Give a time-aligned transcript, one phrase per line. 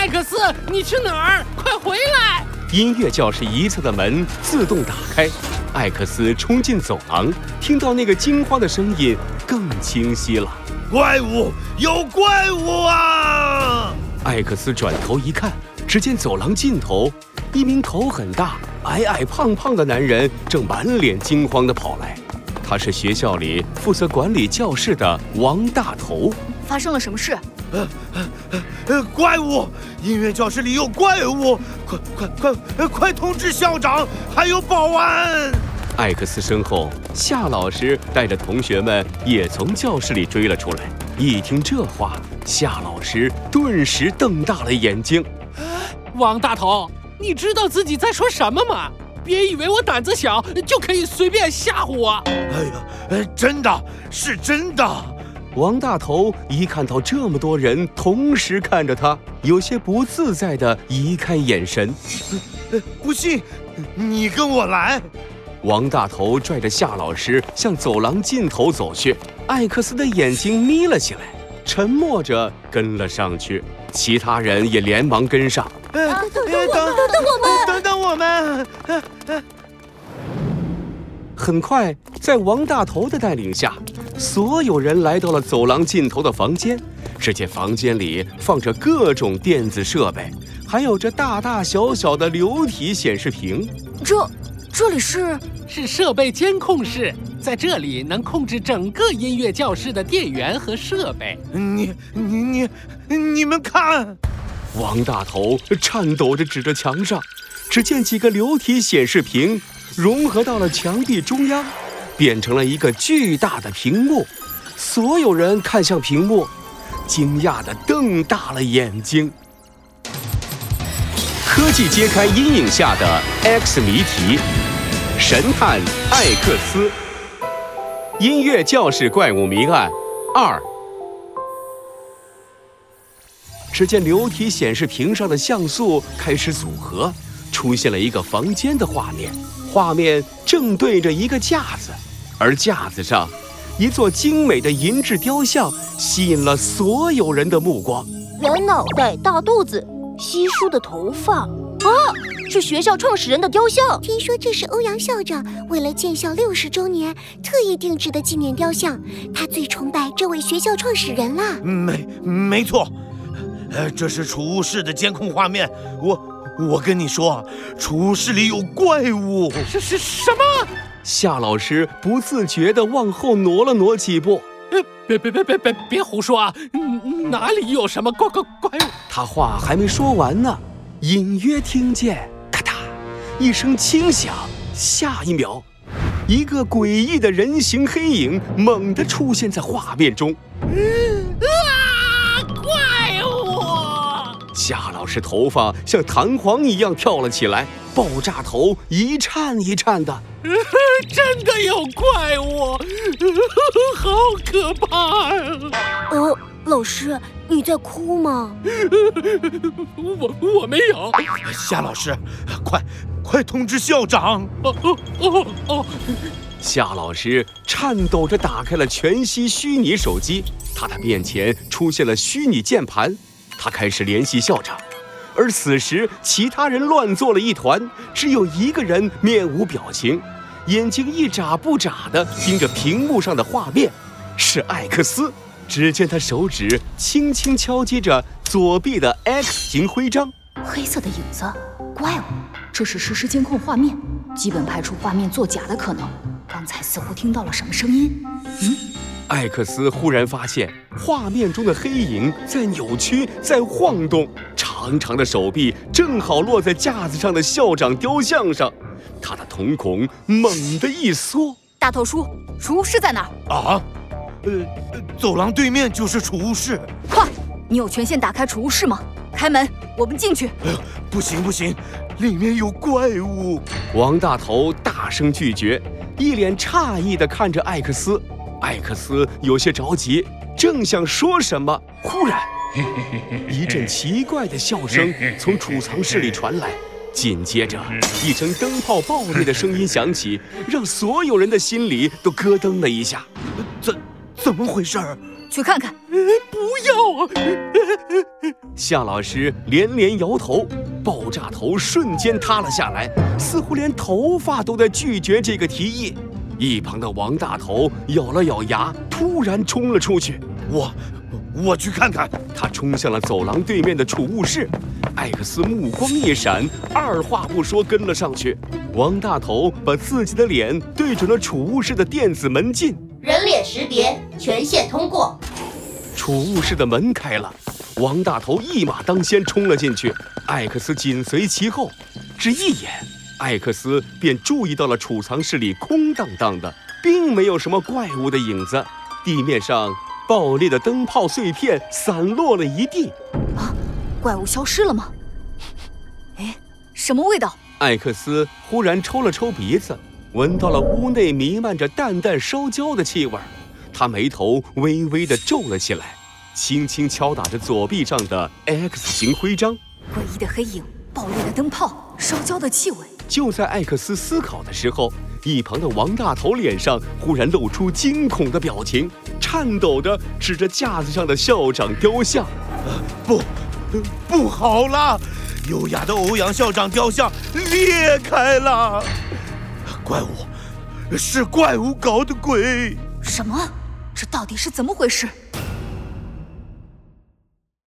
[0.00, 0.38] 艾克斯，
[0.72, 1.46] 你去哪儿？
[1.54, 2.42] 快回来！
[2.72, 5.28] 音乐教室一侧的门自动打开，
[5.74, 7.30] 艾克斯冲进走廊，
[7.60, 9.14] 听到那个惊慌的声音
[9.46, 10.50] 更清晰了。
[10.90, 13.92] 怪物，有怪物啊！
[14.24, 15.52] 艾克斯转头一看，
[15.86, 17.12] 只见走廊尽头，
[17.52, 22.16] 一名头很大、矮矮胖胖的男人正满脸惊慌地跑来。
[22.66, 26.32] 他是学校里负责管理教室的王大头。
[26.70, 27.36] 发生了什么事？
[27.72, 29.66] 呃呃呃，怪物！
[30.04, 31.58] 音乐教室里有怪物！
[31.84, 35.50] 快快快，呃快通知校长，还有保安！
[35.96, 40.88] 艾克斯身后，夏老师带着同学们也从教室里追了出来。
[41.18, 42.12] 一听这话，
[42.46, 45.24] 夏老师顿时瞪大了眼睛
[46.14, 48.92] ：“王大头，你知道自己在说什么吗？
[49.24, 54.88] 别以为我胆子小就可以随便吓唬我！”哎呀，真的是真的。
[55.60, 61.94] 王大头一看到这么多人同时看着他，有些不自在的移开眼神。
[63.02, 63.42] 不信，
[63.94, 64.98] 你跟我来。
[65.64, 69.14] 王大头拽着夏老师向走廊尽头走去。
[69.48, 71.20] 艾克斯的眼睛眯了起来，
[71.62, 73.62] 沉默着跟了上去。
[73.92, 75.70] 其他人也连忙跟上。
[75.92, 78.66] 等等我，等等我们，等等我们。
[81.40, 83.74] 很快，在王大头的带领下。
[84.18, 86.78] 所有人来到了走廊尽头的房间，
[87.18, 90.30] 只见房间里放着各种电子设备，
[90.68, 93.66] 还有着大大小小的流体显示屏。
[94.04, 94.30] 这，
[94.70, 101.38] 这里是是设备监控室，在这里能控制整个音乐教室的电源和设备。
[101.52, 102.68] 你你
[103.08, 104.14] 你你们看，
[104.78, 107.18] 王大头颤抖着指着墙上，
[107.70, 109.60] 只见几个流体显示屏
[109.96, 111.64] 融合到了墙壁中央。
[112.16, 114.26] 变成了一个巨大的屏幕，
[114.76, 116.46] 所有人看向屏幕，
[117.06, 119.32] 惊讶地瞪大了眼睛。
[121.46, 124.38] 科技揭开阴影下的 X 谜题，
[125.18, 126.90] 神探艾克斯，
[128.18, 129.90] 音乐教室怪物谜案
[130.34, 130.60] 二。
[133.72, 137.10] 只见流体显示屏上的像素开始组合，
[137.60, 139.30] 出现了一个房间的画面，
[139.70, 141.90] 画面正对着一个架子。
[142.38, 143.28] 而架子上，
[143.78, 148.02] 一座精美的银质雕像吸引了所有人的目光。
[148.40, 149.86] 圆脑袋、大肚子、
[150.18, 151.88] 稀疏的头发，啊，
[152.48, 154.00] 是学校创始人的雕像。
[154.00, 158.98] 听说这是欧阳校长为了建校六十周年特意定制的纪念雕像，
[159.34, 161.60] 他最崇拜这位学校创始人了。
[161.62, 162.88] 没，没错，
[163.70, 165.70] 呃，这是储物室的监控画面。
[166.02, 166.18] 我，
[166.68, 167.44] 我跟你说，
[167.78, 169.50] 储物室里有怪物。
[169.66, 170.68] 是是什么？
[171.02, 174.42] 夏老师不自觉地往后挪了挪几步，
[175.08, 176.54] 别别别别别别胡说啊！
[177.30, 178.82] 哪里有什么怪怪怪物？
[179.08, 180.56] 他话还没说完呢，
[181.00, 182.72] 隐约听见咔嗒
[183.38, 184.34] 一声轻响，
[184.74, 185.62] 下一秒，
[186.28, 190.34] 一个诡异的人形黑影猛地出现在画面中。
[190.60, 190.68] 啊！
[194.70, 200.22] 夏老师头发像弹簧一样跳了起来，爆炸头一颤一颤的。
[201.12, 202.78] 真的有怪物，
[203.98, 204.10] 好
[204.46, 205.42] 可怕呀！
[206.12, 208.54] 呃，老师，你在哭吗？
[209.98, 211.10] 我我没有。
[211.52, 212.16] 夏老师，
[212.64, 212.80] 快
[213.24, 214.46] 快通知校长！
[214.62, 215.86] 哦哦哦哦！
[216.60, 220.44] 夏老师颤抖着打开了全息虚拟手机，
[220.76, 223.16] 他的面前出现了虚拟键盘，
[223.60, 224.74] 他开始联系校长。
[225.36, 230.20] 而此时，其他人乱作了一团，只有一个人面无表情，
[230.66, 233.90] 眼睛一眨不眨地盯着屏幕上的画面，
[234.38, 235.30] 是艾克斯。
[235.68, 240.32] 只见他手指轻轻敲击着左臂的 X 型徽章。
[240.64, 241.44] 黑色的影子，
[241.94, 242.22] 怪物，
[242.72, 243.96] 这是实时监控画面，
[244.34, 246.08] 基本排除画面作假的可能。
[246.48, 248.20] 刚才似乎听到了什么声音？
[248.62, 248.76] 嗯，
[249.30, 250.68] 艾克斯忽然发现
[250.98, 254.28] 画面中的黑影在扭曲，在晃动。
[254.56, 258.72] 长长的手臂正好落在架子上的校长雕像上，
[259.22, 261.54] 他的瞳孔猛地一缩。
[261.78, 262.26] 大头叔，
[262.60, 263.54] 储物室在哪儿？
[263.54, 263.82] 啊，
[264.42, 264.50] 呃，
[265.16, 266.80] 走廊对面就是储物室。
[267.08, 267.28] 快，
[267.68, 269.00] 你有权限打开储物室吗？
[269.32, 269.66] 开门，
[269.96, 270.50] 我们进去。
[271.08, 271.72] 不行不行，
[272.18, 273.60] 里面有怪物。
[273.94, 275.80] 王大头大声拒绝，
[276.18, 278.20] 一脸诧异地看着艾克斯。
[278.60, 280.26] 艾克斯有些着急，
[280.56, 282.38] 正想说什么，忽然。
[283.50, 286.70] 一阵奇怪的笑声从储藏室里传来，
[287.12, 287.80] 紧接着
[288.24, 293.24] 一声灯泡爆裂的声音响起，让所有人的心里都咯噔了一下。
[293.80, 293.96] 怎
[294.36, 295.18] 怎么回事儿？
[295.50, 295.92] 去看看。
[296.50, 297.30] 不要啊！
[298.76, 300.64] 夏老师连连摇头，
[301.02, 306.14] 爆炸头瞬间塌了下来，似乎连头发都在拒绝这个提议。
[306.60, 310.38] 一旁的王大头咬了咬牙，突然冲了出去。
[310.70, 310.92] 我，
[311.54, 312.30] 我去看看。
[312.54, 314.68] 他冲向了走廊对面的储物室。
[315.16, 318.58] 艾克斯目光一闪，二话不说跟了上去。
[318.92, 325.40] 王大头把自己的脸对准了储物室的电子门禁，人脸识别权限通过。
[326.14, 327.50] 储物室的门开了，
[327.96, 330.12] 王大头一马当先冲了进去，
[330.44, 331.90] 艾克斯紧随其后。
[332.36, 332.90] 只一眼，
[333.40, 336.72] 艾克斯便注意到了储藏室里空荡荡的，
[337.02, 338.84] 并没有什么怪物的影子。
[339.24, 339.90] 地面上
[340.28, 343.10] 爆裂的灯泡碎片散落了一地。
[343.56, 343.74] 啊，
[344.22, 345.10] 怪物消失了吗？
[346.36, 346.54] 哎，
[346.94, 347.56] 什么味道？
[347.78, 349.98] 艾克斯忽然抽了抽鼻子，
[350.32, 353.38] 闻到了屋内弥漫着淡淡烧焦的气味
[353.92, 356.14] 他眉头微微的皱了起来，
[356.54, 359.72] 轻轻敲打着左臂上的 X 型徽章。
[360.14, 360.84] 诡异的黑影，
[361.14, 362.98] 爆裂的灯泡，烧焦的气味。
[363.30, 365.12] 就在艾克斯思考的时候，
[365.44, 372.44] 一旁的王大头脸上忽然露出惊恐的表情，颤抖着指着架子上的校长雕像
[373.24, 373.40] ：“不，
[374.28, 375.16] 不好了！
[375.68, 379.00] 优雅的欧阳校长雕像裂开了！
[380.02, 382.96] 怪物，是怪物搞的鬼！
[383.22, 383.56] 什么？
[384.12, 385.28] 这到底是怎么回事？